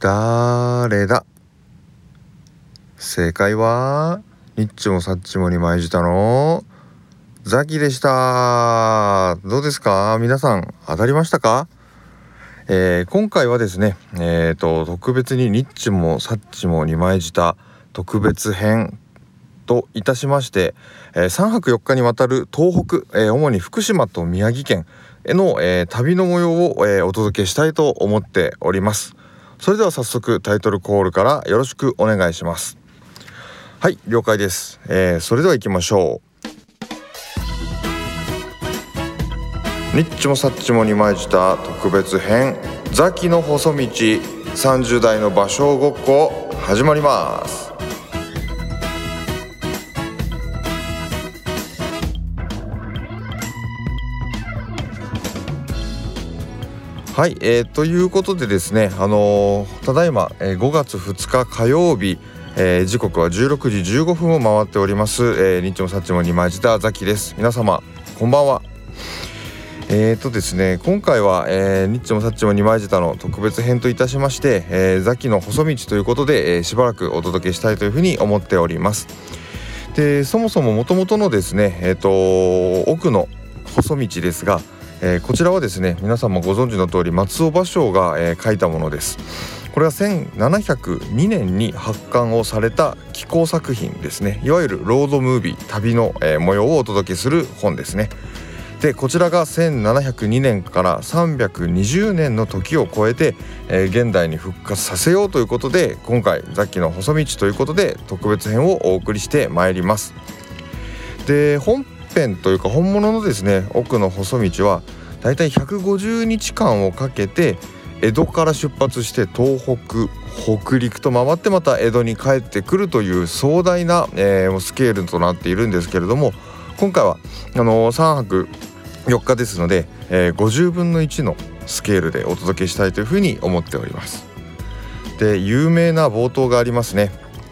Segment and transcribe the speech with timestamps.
[0.00, 1.26] 誰だ？
[2.96, 4.22] 正解は
[4.56, 6.64] ニッチもサッチもに舞じたの
[7.42, 9.36] ザキでした。
[9.44, 10.16] どうですか？
[10.18, 11.68] 皆さん当たりましたか、
[12.66, 17.58] えー、今回はですねえーと、特別にニッチもサッチもに舞じた
[17.92, 18.98] 特別編
[19.66, 20.74] といたしまして、
[21.14, 24.86] えー、3泊4日にわたる東北、えー、主に福島と宮城県
[25.26, 29.14] への、えー、旅の模様を、えお届けしたいと思っております。
[29.60, 32.78] それでは早速タイトルコールからよろしくお願いします。
[33.78, 36.20] はい了解です、えー、それでは行きましょ
[39.94, 39.96] う。
[39.96, 42.56] ニッチもサッチもにまいじた特別編
[42.92, 47.69] ザキの細道30代の芭蕉ごっこ始まります。
[57.20, 62.18] はい、えー、ということでですね、あのー、ただいま、えー、5月2日火曜日、
[62.56, 67.34] えー、時刻は16時15分を回っております、えー、ニッチもサッチもにまじたザキです。
[67.36, 67.82] 皆様
[68.18, 68.62] こんばんは。
[69.90, 79.06] えーとですね今回は、えー、ニッチもサッチもにまじたの特別編といたしまして、えー、ザキの細道ということで、えー、しばらくお届けしたいというふうに思っております。
[79.94, 83.28] でそもそももともとのですねえっ、ー、と奥の
[83.76, 84.62] 細道ですが
[85.02, 89.18] えー、こちらはですね皆さんもご存知の通り松尾芭蕉が、えー、書いたものです。
[89.72, 94.40] これは1702年に発刊をされた寄稿作品ですね。
[94.44, 98.10] いわゆるロードムービー旅の、えー、模様をお届けする本ですね。
[98.80, 103.36] でこちらが1702年から320年の時を超えて、
[103.68, 110.14] えー、現代に復活させようということで今回「ザッキの細道」ということで特別編をお送りしてまいります。
[111.26, 114.82] で本編というか本物のですね奥の細道は
[115.22, 117.58] だいたい150日間をかけて
[118.02, 120.08] 江戸から出発して東北
[120.58, 126.32] 北陸と回ってまた江戸に帰ってくるという壮大な、えー、スケールとなっているんですけれども
[126.78, 127.18] 今回は
[127.54, 128.48] あのー、3泊
[129.04, 134.26] 4日ですので、えー、50分の1のスケールでお届けしたいというふうに思っております。
[135.18, 137.10] で有名な冒頭がありますね。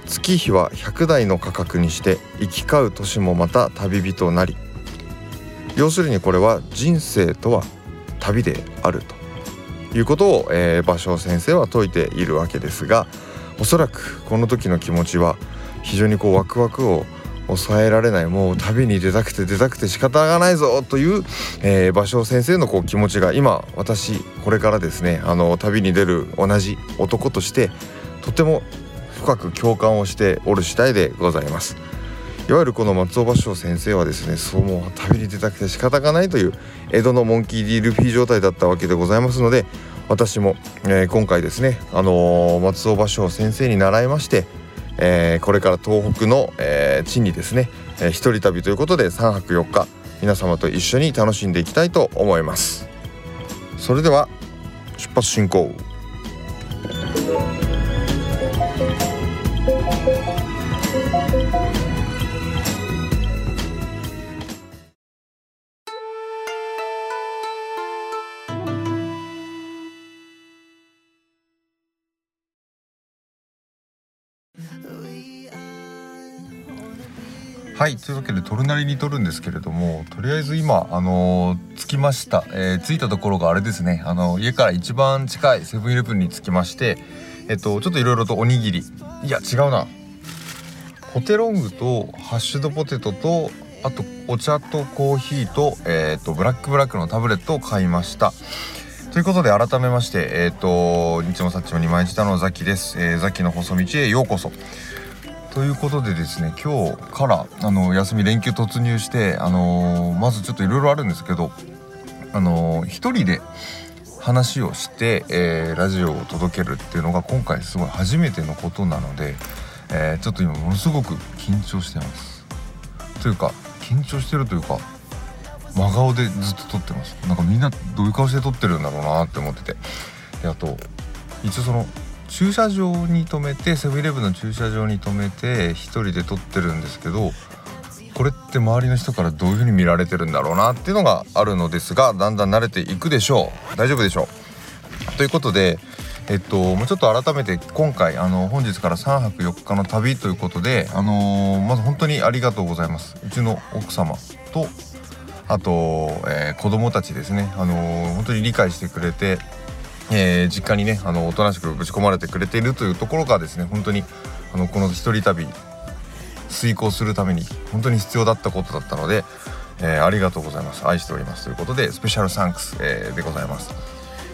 [0.08, 4.56] 月日は100台の価格にして行き交う年もまた旅人なり。
[5.76, 7.62] 要するにこれは人生とは
[8.19, 9.19] 旅であると。
[9.96, 13.06] いうことを、えー、芭蕉先生は説いているわけですが
[13.58, 15.36] おそらくこの時の気持ちは
[15.82, 17.06] 非常にこうワクワクを
[17.46, 21.25] 抑えられないもう旅に出たくて出たくて仕方がないぞという、
[21.62, 27.70] えー、芭蕉先生のこう気持ちが今私これからですねあの旅に出る同じ男として
[28.20, 28.62] とても
[29.18, 31.76] 深く共感をしておる次第でございます。
[32.48, 36.54] いわゆるこの松尾芭蕉先生はですねそうもう旅に出たくて仕方がないという
[36.90, 39.66] 江戸のモンキー・ディ・ルフィ状態だったわけでございますので
[40.08, 44.46] 私も、えー、今回ですね、あのー、松尾芭蕉先生に習いまして、
[44.96, 47.68] えー、これから東北の、え地にですね、
[48.00, 49.86] えー、一人旅ということで3泊4日
[50.22, 52.88] 皆様と一緒に楽しんでいきたいと思います。
[53.76, 54.26] それでは
[54.96, 55.88] 出発進行。
[77.78, 84.02] はいというわけでトルナリに撮るんですけれどもとりあえず今あのー、着きました、えー、着いたところがあれですね。
[84.04, 86.98] あの、家から一番近いセブンイレブンに着きまして
[87.48, 88.80] えっとちょっといろいろとおにぎり。
[89.22, 89.86] いや違うな。
[91.14, 93.52] ポテロングとハッシュドポテトと
[93.84, 98.32] あとお茶とコーヒーと,、えーと、ブラックブラックのタブレットを買いました。
[99.12, 104.50] ということで改めましてえっ、と日もさっちも二枚舌のザキです、えー、ザキの細道へようこそ。
[105.58, 111.50] ということでですね今日からあの休み連休突入してあのー、まずちょっといろいろあるんですけど
[112.32, 113.41] あのー、一人で
[114.20, 119.34] 話をして、えー、ラジオを届けるっていうのが今回すごい初めてのことなので、
[119.90, 122.46] えー、ちょっと今ものすごく緊張してます。
[123.20, 124.78] というか緊張してるというか
[125.75, 129.76] 真顔でずっと撮ってますなんかみんなどういう顔して撮ってるんだろうなって思ってて
[130.40, 130.76] であと
[131.43, 131.84] 一応その
[132.28, 137.32] 駐車場に止めてセブンイレブンの駐車場に止めて1人で撮ってるんですけど
[138.14, 143.76] これって周りの人からどういう風に見られてるんだろうなっていうのがあるのですがだんだん慣れていくでしょう。
[143.76, 144.28] 大丈夫でしょ
[145.14, 145.16] う。
[145.16, 145.78] ということで
[146.28, 153.16] えっともうちょっと改めて今回あの本日から3泊4日の旅ということであのー、まず本当にありがとうございます。
[153.24, 154.16] うちの奥様
[154.52, 154.66] と
[155.46, 155.70] あと、
[156.28, 157.52] えー、子供たちですね。
[157.56, 159.38] あのー、本当に理解してくれて
[160.10, 164.05] えー、実家にねあのおとなしくぶち込まれてくれているというところがですね本当に
[164.55, 165.46] あのこの一人旅
[166.49, 169.25] 遂行するために本当に必要だったことだったので、
[169.81, 170.88] えー、ありがとうございます。
[170.88, 171.44] 愛しております。
[171.44, 173.70] ということでスペシャルサンクス、えー、でございます。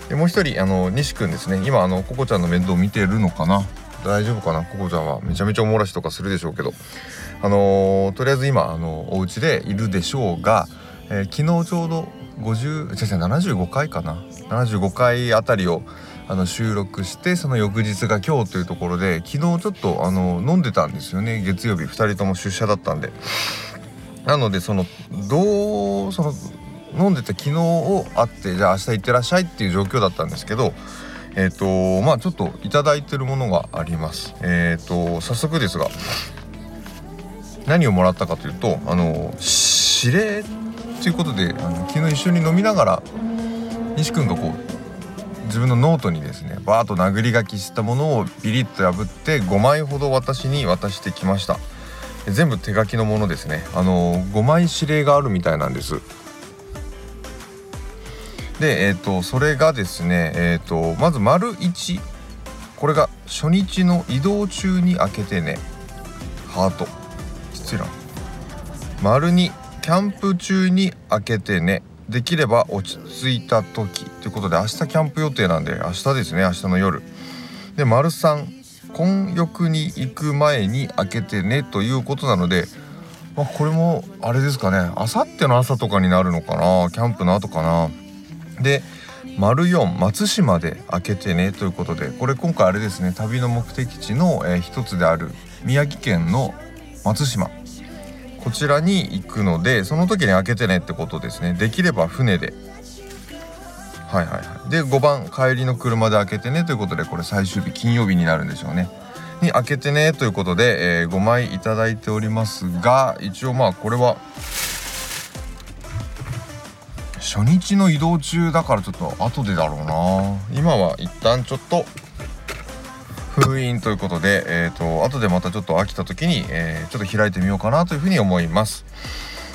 [0.08, 1.60] でもう一人あの西くんですね。
[1.66, 3.62] 今あのココちゃんの面倒見てるのかな？
[4.04, 4.64] 大丈夫かな？
[4.64, 6.72] ココちゃんはめちゃめちゃおもらしとかするでしょうけど。
[7.42, 10.66] あのー、とりあえず今あのお家でいるでしょうが、
[11.10, 12.08] えー、昨日ちょうど
[12.40, 14.14] 50違う違う75回かな。
[14.48, 15.82] 75回あたりを
[16.26, 21.42] あの収録してその翌日が今日というところで昨日ちょっとあの飲んでたんですよね。
[21.42, 23.10] 月曜日2人とも出社だったんで。
[24.24, 24.86] なのでその
[25.28, 26.32] どうその
[26.98, 30.72] 飲んでた昨日を会ってじゃあ明日行ってらっしゃいっていう状況だったんですけど
[31.36, 31.58] えっ、ー、
[32.00, 34.34] とまあちょっと頂いてるものがあります。
[34.40, 35.88] えっ、ー、と早速ですが
[37.66, 39.34] 何をもらったかというとあの
[40.04, 40.44] 指令
[41.04, 43.02] ということであの昨日一緒に飲みながら
[43.94, 51.58] 西君がこう自分のノートにですねバーッと殴り書きしたものをビリッと破って5枚ほど私に渡してきました。
[52.26, 53.62] 全部手書きのものですね。
[53.74, 56.00] あの5枚指令があるみたいなんです。
[58.58, 62.00] でえっ、ー、とそれがですねえっ、ー、とまず丸1
[62.76, 65.58] これが初日の移動中に開けてね
[66.48, 66.88] ハート。
[67.52, 67.84] 失礼。
[69.02, 77.02] 丸2キャンプ中に開けてねできれば落ち着いた時ということで明日キャンプ予定なんで明日ですね明日の夜。
[77.76, 82.64] で丸3混浴に行く前に開けてねということなので、
[83.36, 87.90] まあ、これもあれですかねあさっての朝とかになるのかなキャンプの後かな。
[88.62, 88.80] で
[89.36, 95.30] 丸4松島で開けてねということでこれ今回あれですね旅の目的地の、えー、一つである
[95.62, 96.54] 宮城県の
[97.04, 97.50] 松島。
[98.44, 101.54] こちらに行くのでその時に開けてねってことですね。
[101.54, 102.52] できれば船で。
[104.08, 104.70] はいはいはい。
[104.70, 108.90] で5番帰りの車で開けてねということでこれ最終日金曜日になるんでしょうね。
[109.40, 114.16] に開けてねということで、えー、5枚いただいておりますが一応まあこれは
[117.18, 120.58] 初日の移動中だからちょっと後でだろうな。
[120.58, 121.86] 今は一旦ちょっと
[123.40, 128.84] 封印ということで、えーと、後でまたちょっと飽きた時に、えー、ちょっと開いてみようかなというふうに思います。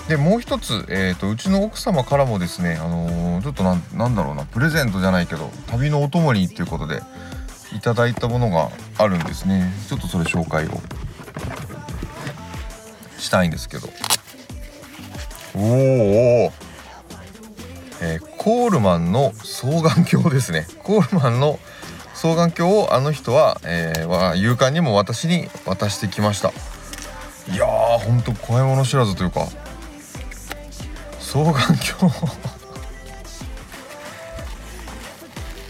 [0.10, 3.76] でもう一つ、えーと、うちの奥様からもですね、あのー、ちょっとな
[4.08, 7.02] んだろうなプレゼントじゃないけど旅のお供にっていうことで
[7.76, 9.72] いただいたものがあるんですね。
[9.88, 10.82] ちょっとそれ紹介を。
[13.20, 13.88] したいんですけど。
[15.56, 16.54] おお、
[18.02, 20.68] えー、コールマンの双眼鏡ですね。
[20.84, 21.60] コールマンの
[22.22, 26.52] 双眼鏡をあの人は、えー、は勇敢にも私に渡してきました。
[27.50, 29.48] いやーほんと怖いもの知らずというか
[31.22, 31.80] 双眼鏡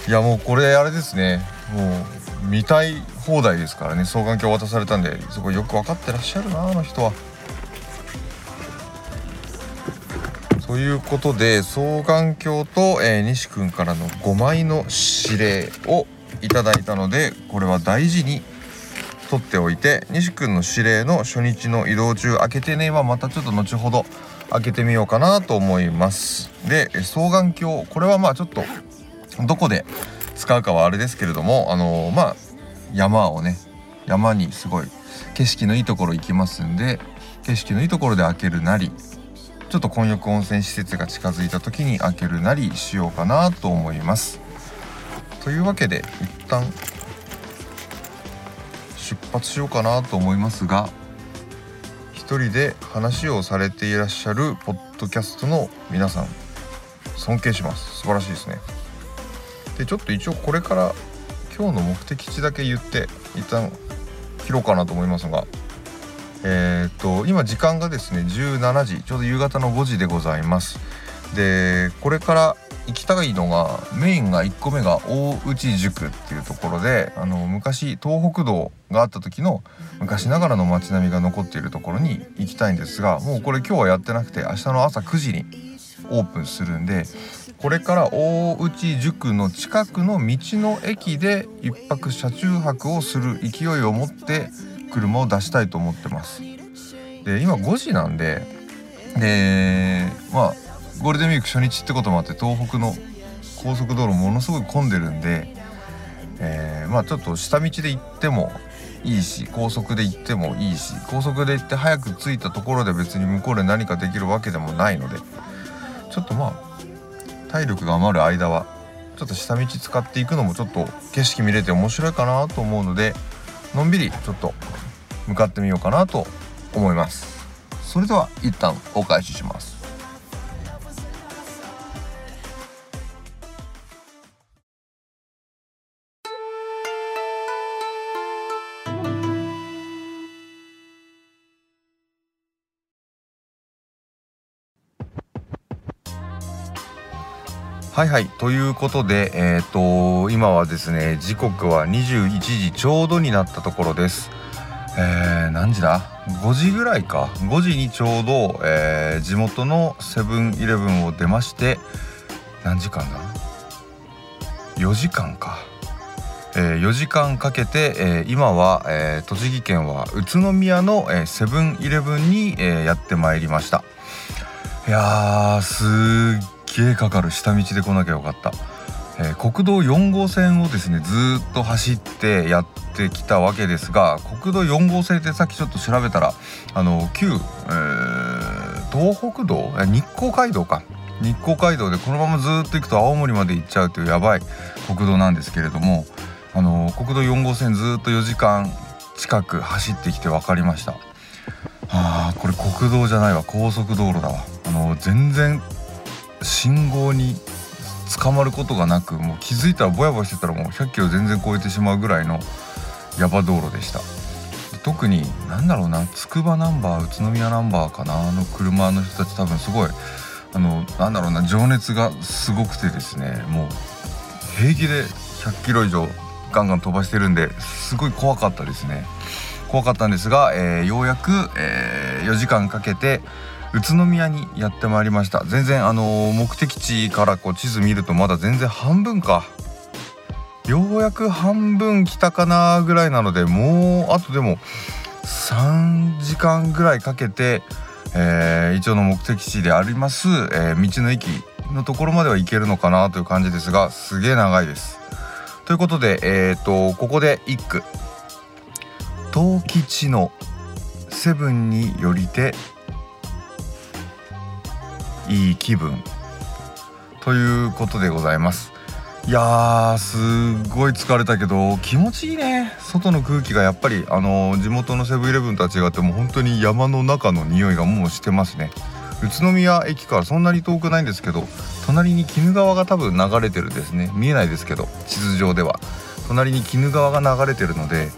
[0.08, 1.46] いやもうこれあれですね。
[1.72, 1.92] もう
[2.48, 2.96] 見たい
[3.28, 4.04] 放題ですからね。
[4.04, 7.12] 双眼鏡渡されたんですごいよく分かってらっしゃるなあの人は。
[10.66, 14.84] ということで双眼鏡と、えー、西君からの5枚の
[15.22, 16.08] 指令を
[16.42, 18.42] いただいたのでこれは大事に
[19.30, 24.06] 取っておいて西くんの指令の初日の移動中開けてねはまたちょっと後ほど
[24.50, 26.50] 開けてみようかなと思います。
[26.68, 28.64] で双眼鏡これはまあちょっと
[29.46, 29.86] どこで
[30.36, 32.36] 使うかはあれですけれどもあのー、まあ
[32.94, 33.58] 山をね
[34.08, 34.88] 山にすごい
[35.36, 37.00] 景色のいいところ行きますんで
[37.44, 38.92] 景色のいいところで開けるなり
[39.70, 44.40] ちょっと混浴温泉施設が近づいた時に開けるなりしようかなと思います。
[45.50, 46.64] というわけで一旦
[48.96, 50.88] 出発しようかなと思いますが
[52.14, 56.28] 一人で話をされていらっしゃるポッドキャストの皆さん
[57.18, 58.02] 尊敬します。
[58.02, 58.60] 素晴らしいですね。
[59.80, 60.94] でちょっと一応これから
[61.58, 63.72] 今日の目的地だけ言って一旦
[64.46, 65.48] 切ろうかなと思いますが
[66.44, 70.78] えー、っと今時間がですね17時ちょうど夕方の5時でございます。
[71.36, 72.56] でこれから
[72.90, 79.64] 行きたいのがメインが1個目が大内塾っていうところであの昔東北道があった時の
[80.00, 85.46] 昔ながらの街並みが残っているところに行きたいんですがもうこれ今日はやってなくて明日の朝9時に
[86.10, 87.04] オープンするんで
[87.60, 94.50] これから大内塾の近くの道の駅で1泊車中泊をする勢いを持って
[94.92, 96.42] 車を出したいと思ってます。
[96.42, 98.42] で今5時なんで
[99.16, 100.69] でまあ
[101.02, 102.94] ゴールデンウィーク初日ってこともあって東北の
[103.64, 105.54] 高速道路ものすごい混んでるんで、
[106.40, 108.52] えー、まあちょっと下道で行っても
[109.06, 115.18] いいし高速で行ってもいいし高速で行って早く着いたところで別に向こうで何かできるわけでもないので
[116.12, 118.66] ちょっとまあ体力が余る間は
[119.16, 123.14] ちょっと下道使っていくのもちょっと景色見れて面白いかなと思うので
[123.74, 124.54] のんびりちょっと
[125.28, 126.28] 向かってみようかなと
[126.76, 127.40] 思います。
[127.84, 129.79] それでは一旦お返しします。
[147.92, 148.30] はいはい。
[148.30, 154.30] ということでえっ、ー、と今はですね時刻は21時ちょうどになったところです。
[154.98, 156.02] えー、何時だ
[156.44, 157.30] ？5時ぐらいか。
[157.40, 161.80] 5時にちょうど、えー、地元のセブンイレブンを出まして
[162.64, 163.20] 何時間だ
[164.76, 165.58] ？4時間か、
[166.56, 173.84] えー、4時間かけて、えー、今は、えー、栃木県は宇都宮の、えセブンイレブンに、えやってまいりました。
[174.88, 178.52] いやーすっげえかかる下道で来なきゃよかった、
[179.20, 186.34] えー、国道4号線をですねずっと走ってやってきたわけですが国道4号線ってさっきちょっと調べたら
[186.74, 190.84] あの旧、えー、東北道日光街道か。
[191.22, 194.40] 日光街道でこのままずっと行くと青森まで行っちゃうというやばい
[194.88, 196.06] 国道なんですけれども
[196.54, 198.72] あの国道4号線ずっと4時間
[199.18, 200.96] 近く走ってきて分かりました。
[201.90, 203.44] あーこれ国道じゃないわ。
[203.46, 204.46] 高速道路だわ。
[204.66, 205.62] あの全然
[206.42, 207.36] 信号に
[208.20, 212.40] 捕まることがなくもう気づいたらぼやぼやしてたらもう100キロ全然超えてしまうぐらいの
[213.20, 214.00] ヤバ道路でした。
[214.84, 219.90] 特に何だろうなつくばナンバー宇都宮ナンバーかなの車の人たち多分すごい
[220.54, 223.68] あのなんだろうな情熱がすごくてですねもう
[224.58, 226.08] 平気で100キロ以上
[226.52, 229.06] ガンガン飛ばしてるんですごい怖かったですね。
[229.70, 233.22] 怖かったんですが、えー、ようやく、えー、4時間かけて
[233.74, 235.44] 宇都宮にやってまいりました。
[235.46, 239.46] 全然あの目的地からこう地図見るとまだ全然半分か。
[240.68, 244.58] ようやく半分来たかなぐらいなのでもうあとでも
[245.24, 247.64] 3時間ぐらいかけて、
[248.16, 251.26] えー、一応の目的地であります、えー、道の駅
[251.72, 255.00] のところまでは行けるのかなという感じですがすげえ長いです。
[255.66, 257.84] ということで、えーと、ここで一句
[259.34, 260.32] 「東吉の
[261.10, 262.54] セブンによりて
[265.30, 266.04] いい気分。
[267.22, 268.74] ということでございます。
[269.28, 272.74] いやーすごい疲れたけど気持ちいいね。
[272.80, 278.72] 外の空気がやっぱりあの地元のセブンイレブンとは違ってもう本当に山の中の匂いがもうしてますね。
[279.22, 281.44] 宇都宮駅からそんなに遠くないんですけど
[281.86, 284.10] 隣に鬼怒川が多分流れてるですね。
[284.16, 285.80] 見えないですけど地図上では。
[286.28, 288.10] 隣に鬼怒川が流れてるので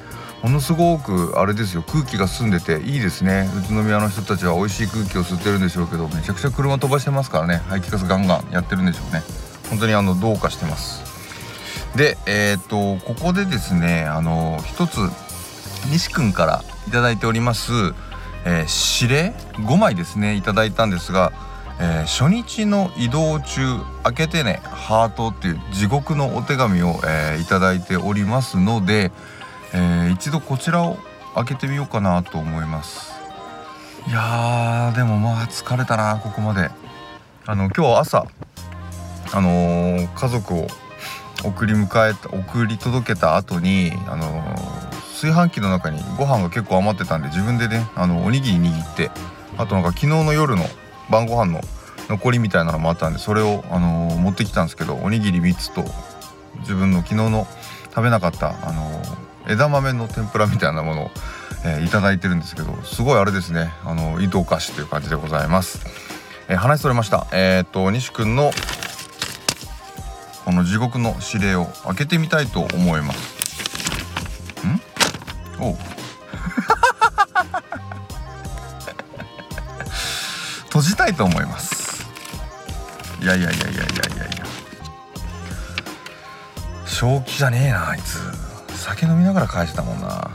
[0.44, 3.48] ものすごくあれですよ空気が澄んでていいですね。
[3.70, 7.58] 宇都宮の人たちは美味しい空気を吸ってるんでしょうけどめちゃくちゃ車飛ばしてますからね。
[7.68, 9.22] 排気ガスガンガンやってるんでしょうね。
[9.70, 11.04] 本当にあのどうかしてます。
[11.96, 14.98] でえっ、とここでですねあの一つ
[15.92, 17.72] 西君から頂いております、
[18.46, 20.54] えー、指令5枚ですねいいた
[20.86, 21.34] んですが
[21.84, 29.12] えー、初日の移動中開けてねハートっていう地獄のお手紙を、えー、いただいておりますので、
[29.74, 30.98] えー、一度こちらを
[31.36, 33.12] 開けてみようかなと思います。
[34.08, 36.70] いやでもまあ疲れたなここまで。
[37.48, 38.28] あの今日朝
[39.34, 40.68] あのー、家族を
[41.44, 49.10] 送り迎え送り届けた後にあのー、炊飯器の中にご飯が結構余ってたんで自分でねあのおにぎり握って
[49.58, 50.64] あとなんか昨日の夜の
[51.10, 51.62] 晩ご飯の
[52.10, 55.84] 残りみたいなのもあったんでそれを、あのー、持ってきたんですけどおにぎり3つと
[56.60, 57.48] 自分の昨日の
[57.90, 59.02] 食べなかった、あの
[59.48, 61.12] 枝豆の天ぷらみたいなものを、
[61.66, 63.72] えー、いただいてるんですけどすごいあれですね。
[63.84, 65.80] あの糸お菓子という感じでございます、
[66.48, 67.28] えー、話それました。
[67.32, 68.52] えー、っと西くんの
[70.46, 74.68] この地獄の指令を開けてみたいと思います。
[74.68, 74.82] ん？
[75.64, 75.78] お
[80.66, 82.06] 閉じたいと思います。
[83.22, 84.46] いやいやいやいやいやいやいや。
[86.86, 88.41] 正気じゃねえなあいつ。
[88.82, 90.32] 酒飲みながら返したもんな。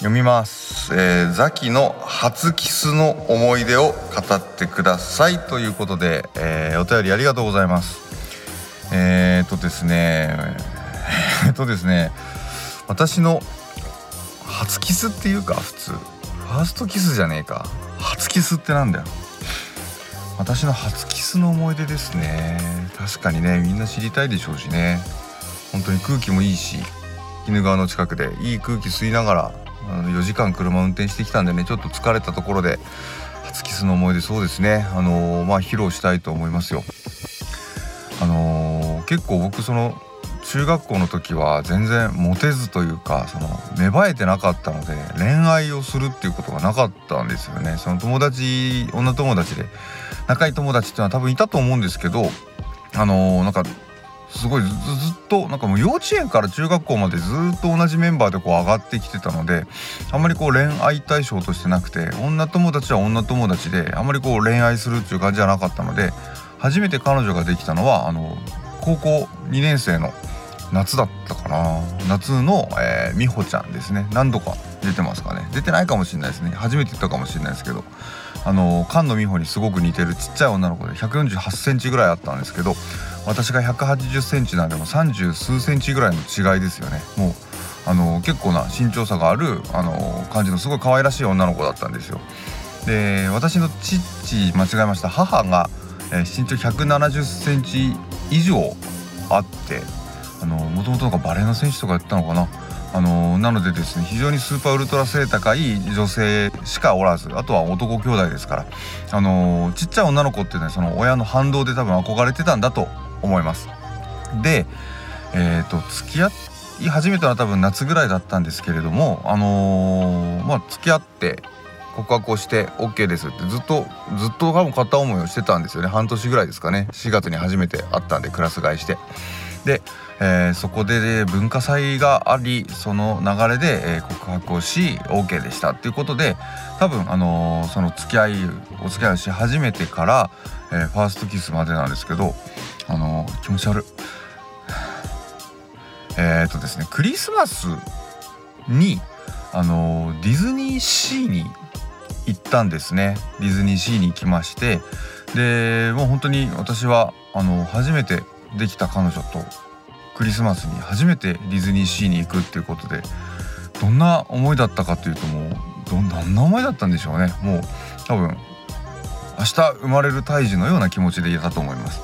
[0.00, 8.00] 読みます、えー、ザキの初キスの思い出を語ってくださいということで、えー、お便りありがとうございます。
[8.92, 10.56] えー、っとですね
[11.44, 12.10] えー、っとですね
[12.88, 13.42] 私の
[14.46, 15.90] 初キスっていうか普通。
[15.90, 17.66] ファーストキスじゃねえか。
[17.98, 19.04] 初キスってなんだよ。
[20.38, 22.58] 私の初キスの思い出ですね。
[22.98, 24.98] 確かにねみんな知りたいでしょうしね。
[25.72, 26.78] 本当に空気もいいし。
[27.46, 29.52] 鬼怒川の近くでいい空気吸いながら
[29.88, 32.78] あの4時間車運転してきたんでねちょっと疲れたところで
[33.44, 34.86] 初キスの思い出そうですね。
[34.94, 36.84] あのー、まあ披露したいと思いますよ。
[38.22, 40.00] あのー、結構僕その
[40.44, 47.76] 中学校の時は全然モテずというかその芽生えてなかったので恋愛をするっていうことがなかったんですよね。
[47.78, 49.64] その友達女友達で
[50.28, 52.30] 仲いい友達っていうのは多分いたと思うんですけど
[52.94, 53.64] あのー、なんか
[54.30, 54.72] すごいずっ
[55.28, 57.24] となんかもう幼稚園から中学校までず
[57.56, 59.66] っと同じメンバーでこう上がってきてたので
[60.12, 66.10] あまりこう恋愛対象としてなくて女友達は女友達であまりこう恋愛するっていう感じじゃなかったので
[66.58, 68.36] 初めて彼女ができたのはあの
[68.80, 69.08] 高校
[69.48, 70.12] 2年生の
[70.72, 71.80] 夏だったかな。
[72.08, 74.06] 夏の、えー、美穂ちゃんですね。
[74.12, 75.46] 何度か出てますかね。
[75.52, 76.50] 出てないかもしれないですね。
[76.50, 77.84] 初めて言ったかもしれないですけど。
[78.44, 82.74] あの菅野美穂にすごく似てるちっちゃい女の子で1 4 8センチぐらいあったんですけど
[83.26, 87.00] 私が1 8 0センチなんでも30数センチぐらいの違いですよね。
[87.16, 87.32] もう
[87.86, 92.20] あの結構な身長差があるあの感じのすごい可愛らしい女の子だったんですよ。
[92.86, 95.08] で私の父間違えました。
[95.08, 95.68] 母が、
[96.12, 97.94] え、身長1 7 0センチ
[98.30, 98.74] 以上
[99.28, 99.82] あって
[100.46, 102.48] もともとバレーの選手とかやったのかな。
[102.92, 108.66] あのなのでですね非常にスーパーウルトラ背高い女性しかおらずあとは男兄弟ですから
[109.12, 112.88] あのちっちゃい女の子ってねその親の反動で多分憧れてたんだと
[113.22, 113.68] 思います。
[114.42, 114.66] で
[115.32, 116.28] え、ー、と付き合
[116.80, 121.42] い始めたのは多分夏ぐらいだったんですけれどもあのー、まあ付き合って
[121.94, 125.88] 告白をして OK ですってずっとずっと多分片思いをしてたんですよね。
[125.88, 126.88] 半年ぐらいですかね。
[126.92, 128.96] 4月に初めて会ったんでクラス替えして。
[129.64, 129.82] で、
[130.22, 136.36] えー、そこで文化祭がありその流れで、えー、告白をし OK でしたっていうことで
[136.78, 138.32] 多分あのー、その付き合い
[138.84, 140.30] お付き合いをし始めてから、
[140.72, 142.34] えー、ファーストキスまでなんですけど
[142.86, 143.84] あのー、気持ち悪い。
[146.18, 147.68] えっとですねクリスマス
[148.68, 149.00] に
[149.52, 151.44] あのディズニーシーに
[152.26, 153.16] 行ったんですね。
[153.40, 154.80] ディズニーシーに行きまして
[155.34, 158.22] でもう本当に私はあの初めて
[158.58, 159.69] できた彼女と
[160.20, 163.00] クリスマスに初めてディズニーシーに行くっていうことで
[163.80, 165.52] どんな思いだったかというともう
[165.88, 167.62] どんな思いだったんでしょうねもう
[168.06, 168.36] 多分
[169.38, 172.02] 明日生まれる胎児のような気持ちでいたと思います。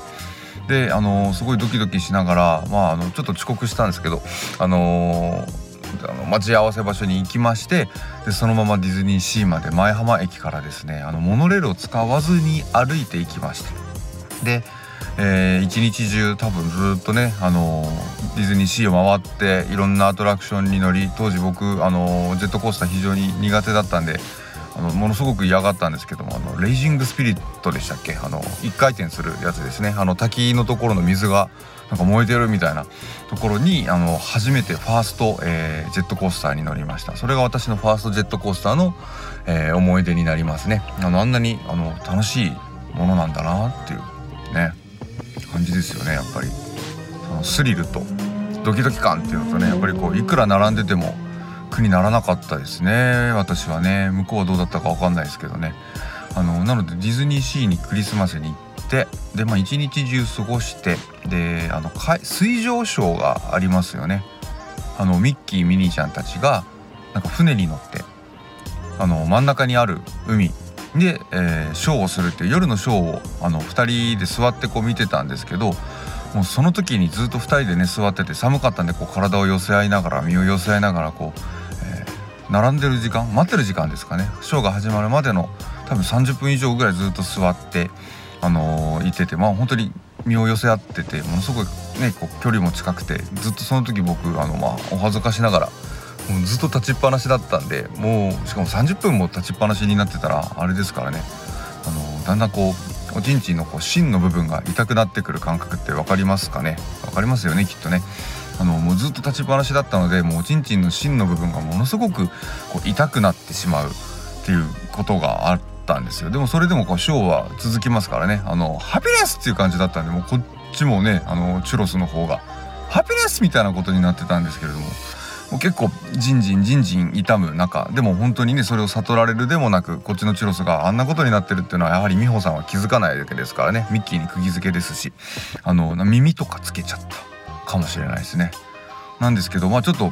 [0.67, 4.23] であのすごいドキドキしながら、まあ、あのちょっと遅刻したんですけど、
[4.57, 5.45] あの
[6.09, 7.87] あの待ち合わせ場所に行きまして
[8.25, 14.63] でそのままディズニーシーまで前浜駅からですねあのモノレールを使わずに歩いていきましたで
[15.19, 24.19] えー、一日中多分ずっとね、あのー、ディズニーシーを回っていろんなアトラクションに乗り当時僕、あのー、ジェットコースター非常に苦手だったんで
[24.75, 28.13] あのものすごく嫌がったんですけどもあのレイジングスピリットでしたっけ？
[28.13, 29.95] あの1回転するやつですね。
[29.97, 31.49] あの滝のところの水が
[31.89, 32.85] なんか燃えてるみたいな
[33.29, 37.15] ところにあの初めてファースト、えー、ジェットコースターに乗りました。
[37.15, 38.93] それが私のファーストジェットコースターの、
[39.47, 40.83] えー、思い出になりますね。
[40.99, 42.51] あのあんなにあの楽しい
[42.93, 43.99] ものなんだなっていう
[44.53, 44.73] ね。
[45.41, 46.47] 感じですよねやっぱり。
[47.27, 48.01] そのスリルと
[48.63, 51.15] ドキドキ感っていうのとねやっぱりこういくら並んでても
[51.69, 54.09] 苦にならなかったですね私はね。
[54.11, 55.73] 向こうはどうだったか分かんないですけどね。
[56.35, 60.97] あのなのでディズニーシーにクリスマスに行ってでまあ一日中過ごして
[61.27, 61.91] であの
[62.23, 64.23] 水上ショーがありますよね。
[64.99, 66.63] あのミッキーミニーちゃんたちが
[67.13, 68.03] なんか船に乗って
[68.99, 70.51] あの真ん中にある海
[70.97, 75.71] で、えー、ショーをするっていう夜のショーをあの2人で座ってこう見てたんですけど
[76.33, 81.39] もうその時にずっと2人でね座ってて寒かったんでこう体を寄せ合いながら身を寄せ合いながらこう、
[81.85, 84.29] えー、並んでる時間待ってる時間ですかね。
[84.41, 85.49] ショーが始まるまでの
[85.87, 87.89] 多分30分以上ぐらいずっと座って、
[88.41, 89.91] あのー、いててまあ本当に
[90.25, 91.65] 身を寄せ合っててものすごい
[92.01, 95.69] ねこう距離も近くてずっとその時僕あの、まあ、お恥ずかしながら
[96.29, 101.21] もうずっと立ちっぱなしだったんでもうしかも30分も立ちっぱなしになってたらあれですからね。
[101.85, 102.71] あのだんだんこ
[103.15, 106.75] うおちんちんのこう芯の部分が痛くなってくる感覚って分かりますかね？
[107.05, 108.01] 分かりますよねきっとね。
[108.59, 112.27] あのもうずっと立ちっぱなしだったのでもうおちんちんの芯の部分がものすごく
[112.73, 116.29] こう痛くなってしまうっていうことがあったんですよ。
[116.29, 118.41] でもそれでもこうショーは続きますからね。
[118.45, 120.41] あのハピネスっていう感じだったんでもうこっ
[120.73, 122.39] ちもねあのチュロスの方が
[122.89, 124.85] ハピネスみたいなことになってたんですけれども
[125.51, 135.13] もう結構じんじんじんじん痛む中でも本当にねそれを悟られるでもなくこっちのチュロスがあんなことになってるっていうのはやはり美穂さんは気づかないわけですからねミッキーに釘付けですし
[135.63, 137.15] あの耳とかつけちゃった
[137.65, 138.51] かもしれないですね。
[139.19, 140.11] なんですけどまあちょっと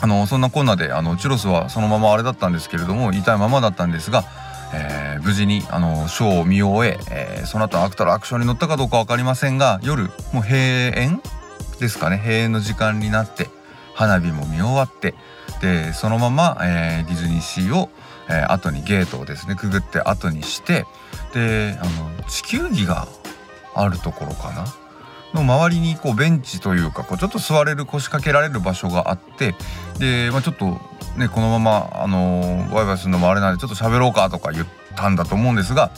[0.00, 4.24] あのそんなこんなであのチュロスはそのままあれだったんですけれども痛いままだったんですが、
[4.72, 11.20] えー、無事にあのショーを見終ええー、その後アクトラアクションに乗ったかどうか分かりませんが夜もう閉園
[11.80, 13.50] ですかね閉園の時間になって
[13.98, 15.16] 花火も見終わって
[15.60, 17.90] でそのまま、えー、ディズニーシーを、
[18.30, 20.86] えー、後にゲートをですねくぐって後にして
[21.34, 23.08] であの地球儀が
[23.74, 24.66] あるところかな？
[25.34, 29.56] の周りにこうベンチというかこうちょっと座れる腰掛けられる場所があって
[29.98, 30.78] で、まあ、ちょっと
[31.16, 35.90] ねこのままあのワイワイするのもあれなんでちょっと喋ろうかとか言ったんだと思うんですが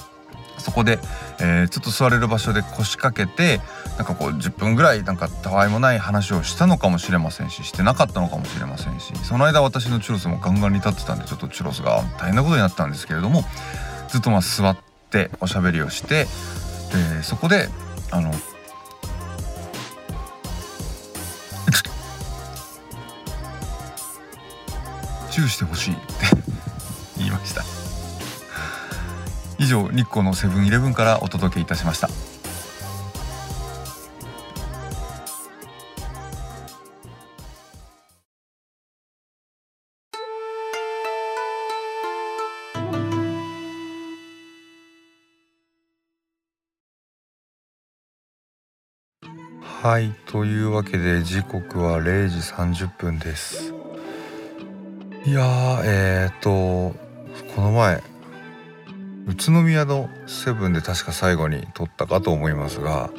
[0.60, 0.98] そこで、
[1.40, 3.60] えー、ちょっと座れる場所で腰掛けて
[3.96, 13.44] なんかこう10分ぐらいなんかたわいもない話をしたのかもしれませんししてなかったのかもしれませんしその間私のチュロスもガンガンに立ってたんでちょっとチュロスが大変なことになったんですけれども
[14.08, 14.76] ずっとまあ座っ
[15.10, 16.26] ておしゃべりをして
[17.14, 17.68] でそこで
[18.10, 18.32] あの
[25.30, 26.02] チューしてほしいって
[27.16, 27.79] 言いました。
[29.60, 32.08] 以上日光のセブンイレブンからお届けいたしました。
[49.82, 53.74] はいというわけで時刻は0時30分です。
[55.26, 56.94] いやーえー、っと
[57.54, 58.09] この前
[59.30, 63.10] 宇都宮のセブンで確か最後に撮ったかと思いますが、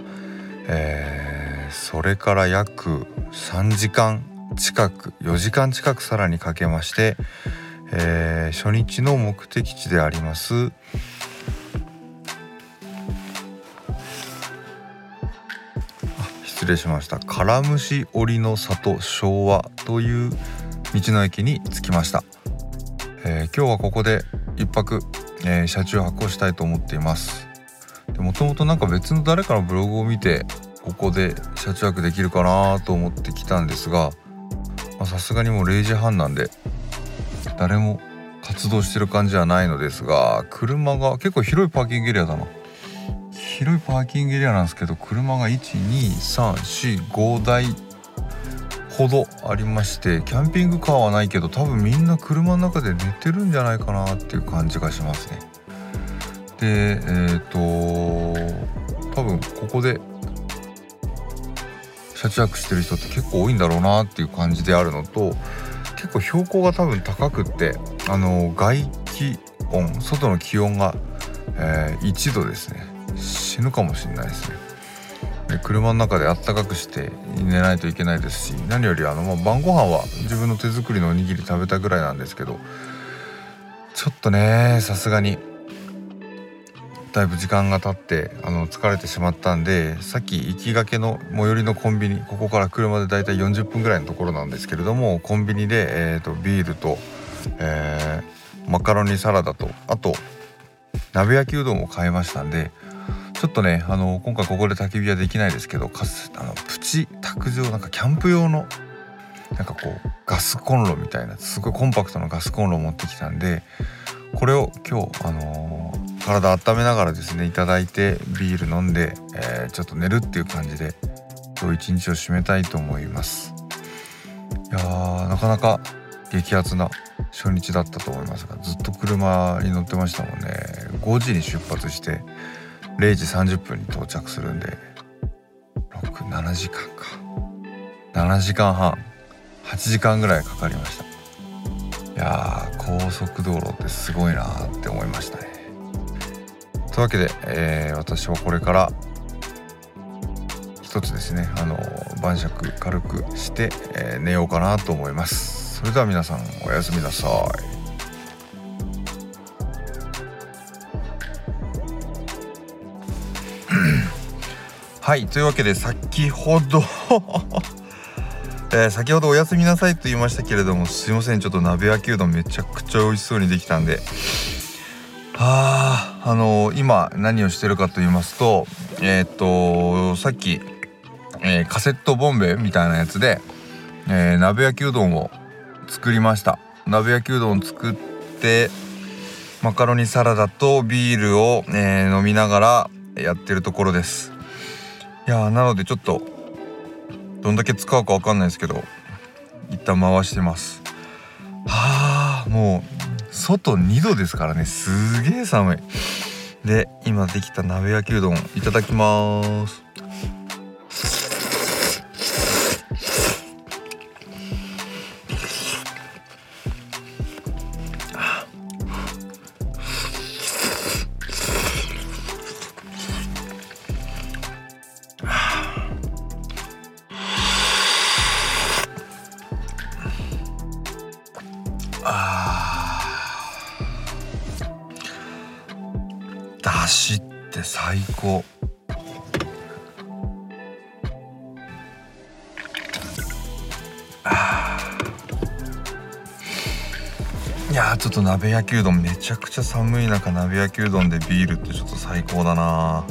[0.68, 4.22] えー、それから約3時間
[4.58, 7.16] 近く4時間近くさらにかけまして、
[7.94, 10.74] えー、初日の目的地であります
[16.44, 17.20] 失礼しました。
[17.20, 20.36] カラムシ織の里昭和という道
[21.14, 22.22] の駅に着きました、
[23.24, 24.24] えー、今日はここで
[24.58, 25.00] 一泊、
[25.46, 27.48] えー、車中泊をしたいと思っています。
[28.18, 30.46] もともとなんか別の誰かのブログを見て
[30.84, 34.12] ここで車中泊できるかなと思ってきたんですが
[35.06, 36.50] さすがにもう0時半なんで
[37.58, 38.00] 誰も
[38.44, 42.46] 活動してる感じはないのですが車が結構広いパーキングエリアだな。
[43.32, 47.66] 広いパーキングエリアなんですけど車が12345台
[49.08, 55.40] ほどありましてキャンピングカーはないけど多分みんな車の中で寝てるんじゃないかなっていう感じがしますね。
[56.60, 60.00] でえっ、ー、と多分ここで
[62.16, 65.36] 車中泊してる人って結構多いんだろうなっていう感じであるのと
[65.96, 67.76] 結構標高が多分高くって
[68.08, 69.40] あの外気
[69.72, 70.94] 温外の気温が、
[71.58, 72.84] えー、1度ですね
[73.16, 74.61] 死ぬかもしれないですね。
[75.52, 82.60] で車の中であったかくして寝ないといけないですし何よりあの、まあ、晩ご飯は自分の手作りのおにぎり食べたぐらいなんですけど
[83.94, 85.38] ちょっとねさすがに
[87.14, 96.98] だいぶ時間が経ってあの疲れてしまったんでさっき行きがけの最寄りのコンビニここから車でだいたい40分ぐらいのところなんですけれどもコンビニで、えーと、ビールと、
[97.60, 100.14] えー、マカロニサラダとあと
[101.12, 102.72] 鍋焼きうどんを買いましたんで
[103.42, 108.68] ちょっとねあの今回ここで焚き火はできないですけどかつあのプチ卓上なんかキャンプ用の
[109.58, 113.64] なんかこうガスコンロみたいなすごいコンパクトなガスコンロを持ってきたんで
[114.36, 120.94] これを今日あのー、体温めながらですね頂いてビール飲んで、えー、ちょっと寝るっていう感じで
[121.60, 123.56] 今日一日を締めたいと思います。
[124.70, 125.80] いやーなかなか
[126.32, 126.92] 激アツな
[127.32, 130.48] 初日だったと思いますがずっと車に乗ってましたもんね。
[131.02, 132.22] 5時に出発して
[133.02, 134.78] 0時30分に到着するんで
[135.90, 137.06] 67時間か。
[138.14, 138.96] 7時間半。
[139.64, 141.06] 8時間ぐらいかかりました。
[142.14, 145.48] いや高速道路ってすごいなって思いましたね。
[146.92, 148.92] というわけで、えー、私はこれから
[150.84, 151.80] 一つですねあの
[152.22, 155.80] 晩酌軽くして、えー、寝ようかなと思います。
[155.80, 157.28] それでは皆さんおやすみなさ
[157.68, 157.71] い。
[165.12, 166.82] はいというわけで先ほど
[168.72, 174.00] えー、先ほどおやすみなさいと言いましたけれどもすいませんちょっと鍋焼きうどんめちゃくちゃ美味しそうにできたんで。
[175.38, 178.66] ああのー、今何をしてるかと言いますと
[179.02, 180.62] えー、っとさっき、
[181.42, 183.42] えカセットボンベみたいなやつで、
[184.08, 185.30] え鍋焼きうどんを
[185.90, 186.58] 作りました。
[186.88, 187.94] 鍋焼きうどん作っ
[188.40, 188.72] て
[189.62, 194.32] マカロニサラダとビールを、え飲みながらやってるところです。
[195.28, 196.22] いやなのでちょっと
[197.42, 198.84] どんだけ使うか分かんないですけど
[199.70, 200.82] 一旦回してます。
[201.66, 204.66] はあもう外2度ですからね。
[204.66, 205.78] すげえ寒い。
[206.68, 209.84] で今できた鍋焼きうどんいただきます。
[232.04, 233.02] あ
[236.62, 237.20] だしっ
[237.52, 238.44] て最高。
[247.72, 253.06] いやちょっと鍋焼きうどんめちゃくちゃ寒い中鍋焼きうどんでビールってちょっと最高だな。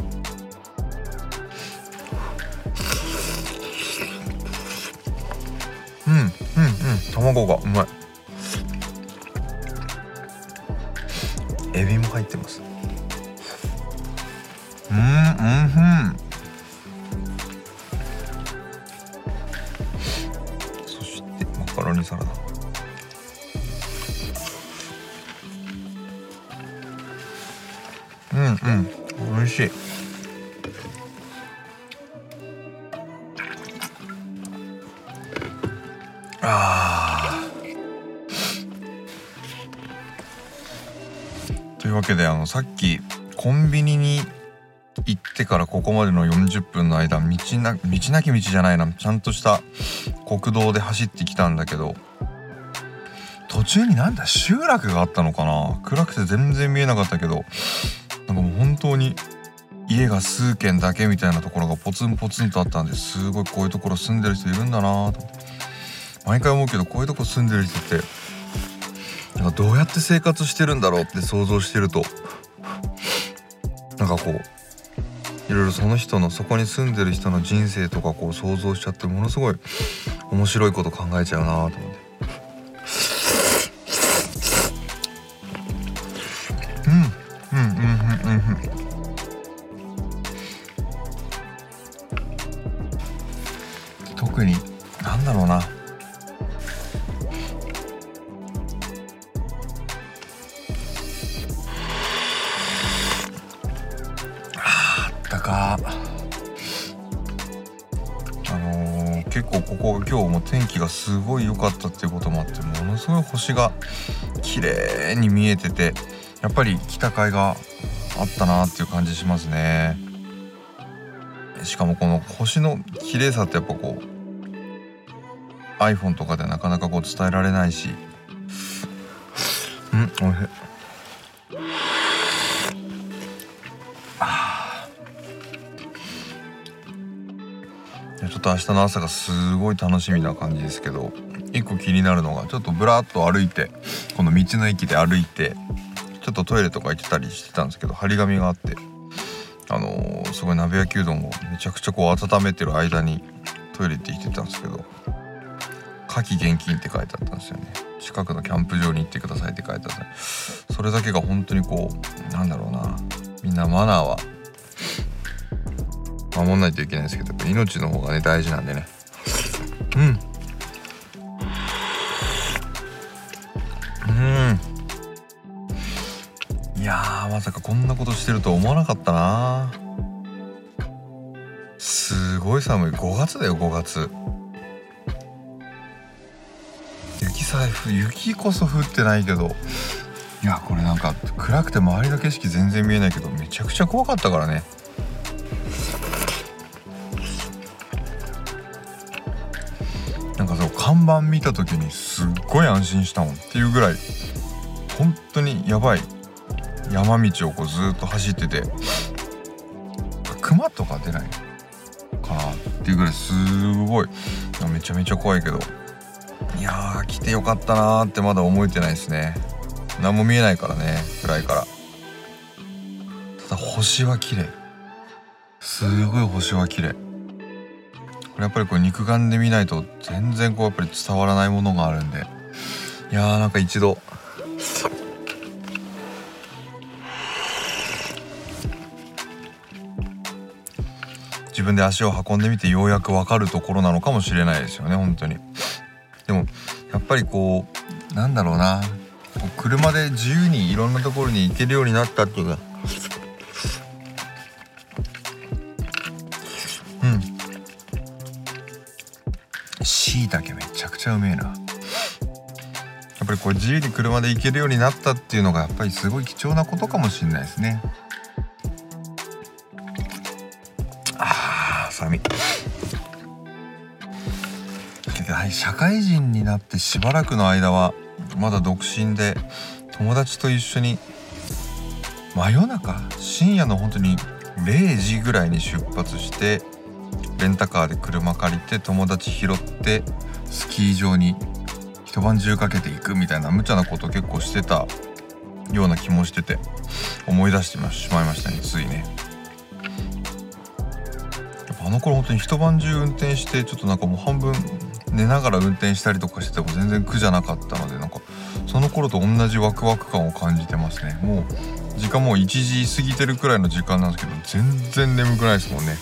[6.06, 6.30] うんうんうん。
[7.14, 7.99] 卵がうまい。
[11.80, 12.69] エビも入ってます。
[41.80, 43.00] というわけであのさっき
[43.36, 44.20] コンビニに
[45.06, 47.26] 行ってからここまでの40分の間道
[47.58, 47.80] な道
[48.12, 49.60] なき道じゃないなちゃんとした
[50.26, 51.94] 国道で走ってきたんだけど
[53.48, 55.80] 途中になんだ集落があったのかな？
[55.82, 57.44] 暗くて全然見えなかったけど
[58.26, 59.14] なんかもう本当に
[59.88, 65.20] 家が数軒だけみたいなところがポツンポツンとあったんですごいこういうところ住んでる人いるんだなと。
[66.26, 68.06] 毎回思うけどこういうとこ住んでる人って
[69.50, 72.02] どうやって生活してるんだろうって想像してると
[73.98, 79.54] なんかこういろいろその人のそこに住んでる人の人生とかこう想像しちゃってものすごい
[80.30, 82.09] 面白いこと考えちゃうなと思って。
[105.50, 105.78] か。
[108.52, 113.70] あのー結構ここ今日も天気がすごい良かったっていうこともあってものすごい星が
[114.42, 115.94] 綺麗に見えてて
[116.42, 117.56] やっぱり来た甲斐があっ
[118.36, 119.96] たなっていう感じしますね。
[121.62, 127.90] しかもこの星の綺麗さってやっぱこう iPhone とかでなかなかこう伝えられないし。
[129.92, 130.69] うんおいしい。
[138.40, 141.12] っと明日の朝がすごい楽しみな感じですけど
[141.52, 143.70] 一個気になるのがちょっとブラッと歩いて
[144.16, 145.54] この道の駅で歩いて
[146.22, 148.74] ちょっとトイレとか行ってたりしてたんですけど張り紙があって
[149.68, 153.22] あのーすごい鍋焼きうどんをめちゃくちゃこう温めてる間に
[153.74, 154.84] トイレ行ってきてたんですけど
[156.08, 157.72] 「夏季厳禁」って書いてあったんですよね。
[158.00, 159.98] 近くのキャンプ場に行ってくださいって書いてあっ
[160.68, 162.96] たそれだけが本当にこうなんだろうな
[163.42, 164.16] みんなマナーは
[166.34, 168.86] 守んないといけないんですけど命の方がね大事なんでね。
[169.96, 170.18] うん。
[174.08, 174.60] うん。
[176.80, 179.72] いやーまさかこんなことしてると思わなかったな。
[181.78, 182.90] すごい寒い。
[182.92, 184.10] 5月だよ5月
[187.20, 189.54] 雪さえ降雪こそ降ってないけど。
[190.42, 194.62] いやこれなんか暗くて周りの景色全然見えないけどめちゃくちゃ怖かったからね。
[201.00, 203.94] 看板見た時にすっごい安心したもんっていうぐらい
[204.98, 206.00] 本当にやばい
[206.92, 208.62] 山道をこうずっと走ってて
[210.42, 211.30] 熊とか出ない
[212.22, 213.32] かなっていうぐらいす
[213.86, 214.08] ごい。
[214.72, 215.58] めちゃめちゃ怖いけど。
[216.58, 219.34] いやー来てよかったなーってまだ思えてないですね。
[220.02, 221.66] 何も見えないからね暗いから。
[223.48, 224.48] ただ星は綺麗。
[225.60, 227.09] すごい星は綺麗。
[228.40, 232.26] れやっぱりこう肉眼で見ないと全然こうやっぱり伝わらないものがあるんで。
[233.10, 233.98] いやーなんか一度。
[241.48, 245.36] 自分で足を運んでみてようやく分かるところなのかもしれないですよね本当に。
[246.26, 246.46] でも
[246.92, 247.66] やっぱりこ
[248.12, 248.80] うなんだろうな。
[249.56, 252.58] 車で自由にいろんなところに行けるようになったっていうか
[261.00, 261.44] ちゃうめえな。
[261.44, 261.50] や
[263.24, 267.82] っぱりこう自由に車で行けるようになったっていうのがやっぱりすごい貴重なことかもしれないですね。
[271.16, 272.20] あー寒い。
[275.50, 277.94] 社会人になってしばらくの間は
[278.36, 279.36] まだ独身で
[279.92, 280.98] 友達と一緒に
[282.34, 284.16] 真夜中深夜の本当に
[284.64, 286.62] 0時ぐらいに出発して
[287.38, 290.02] レンタカーで車借りて友達拾って
[290.50, 291.36] スキー場に
[292.04, 294.86] 一晩中かけていくみたいな無茶なこと結構してた
[295.72, 296.58] ような気もしてて
[297.26, 299.04] 思い出してしまいましたねついね。
[301.68, 304.52] やっぱあの頃本当に一晩中運転してちょっとなんかもう半分
[305.12, 308.20] 寝ながら運転したりとかしてても全然苦じゃなかったのでなんか
[308.66, 311.18] その頃と同じワクワク感を感じてますね。
[311.22, 311.44] もう
[311.98, 315.96] 時間もう1時過ぎてるくらいの時間なんですけど全然眠くないですもんね。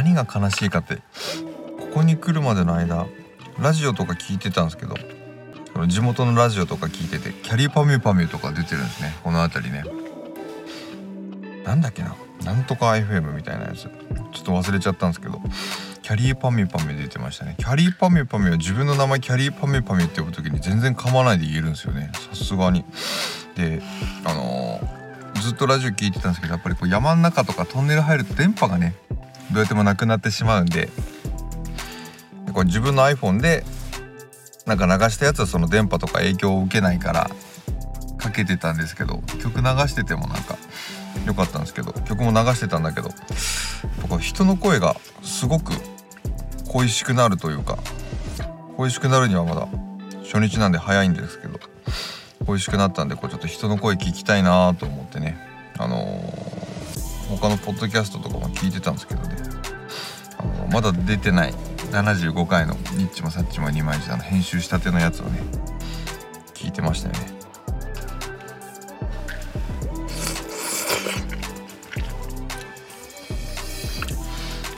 [0.00, 1.02] 何が悲しいかってこ
[1.96, 3.06] こに来るまでの間
[3.58, 4.94] ラジオとか聞いてたんですけど
[5.88, 9.84] 地元のラジオとか聞いててキャリーパミュパミュとか出てるんですねこの辺りね。
[11.64, 13.82] なんだっけななんとか FM みたいなやつ。
[13.82, 13.90] ちょっ
[14.42, 15.38] と忘れちゃったんですけど
[16.02, 17.56] キャリーパミュパミュ出てましたね。
[17.58, 22.10] キャリーパミュパミュは自分の名前キャリーパミュパミュって呼ぶ時に全然噛まないで言えるんですよね。
[22.34, 22.86] さすがに。
[23.54, 23.82] で
[24.24, 28.94] あのー、ずっとラジオ聞いてたんですけどやっぱりこう山の中とかトンネル入ると電波がね
[29.52, 30.88] どうやってもなくなってしまうんで
[32.52, 33.64] これ自分の iPhone で
[34.66, 37.30] なんか流したやつはその電波とか影響を受けないから
[38.18, 40.56] かけてたんですけど曲流しててもなんか
[41.26, 43.10] 良かったんですけど曲も流してたんだけど
[44.18, 45.72] 人の声がすごく
[46.68, 47.78] 恋しくなるというか
[48.76, 49.68] 恋しくなるにはまだ
[50.22, 51.58] 初日なんで早いんですけど
[52.46, 55.36] 恋しくなったんでこうちょっと人の声聞きたいなと思ってね
[55.78, 59.22] あのー、他のポッドキャストとかも聞いてたんですけど、
[60.70, 61.54] まだ出てない。
[61.90, 65.40] 75回のニッチもサッチも二枚舌の編集したてのやつをね
[66.54, 67.40] 聞いてましたよね。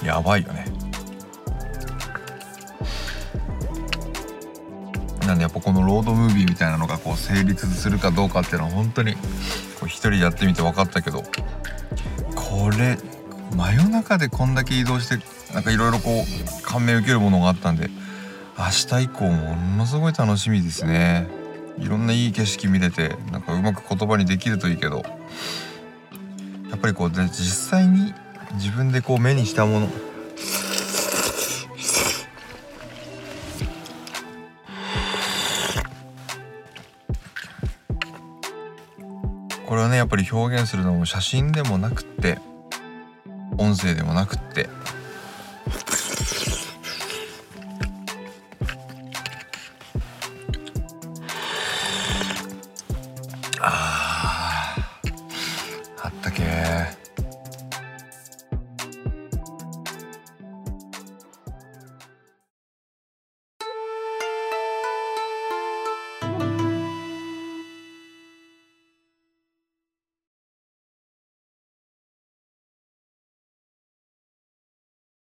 [0.04, 0.66] やばいよね。
[5.26, 9.20] なんでやっぱこのロードムービーみたいなのがこう成立するかどうかっていうのは本当にこ
[9.84, 11.22] う一人やってみて分かったけど
[12.34, 12.98] これ
[13.54, 17.90] 真夜中でこんだけ移動してなんかいろいろこう感銘受けるものがあったんで
[18.58, 18.64] 明
[18.98, 21.28] 日以降ものすごい楽しみですね。
[21.78, 25.02] いろんないい景色見れてなんかうまく言葉にできるといいけど
[26.70, 28.12] やっぱりこう実際に
[28.54, 29.88] 自分でこう目にしたもの。
[39.66, 42.38] これはねやっぱり表現するのも写真でもなくって
[43.56, 44.68] 音声でもなくって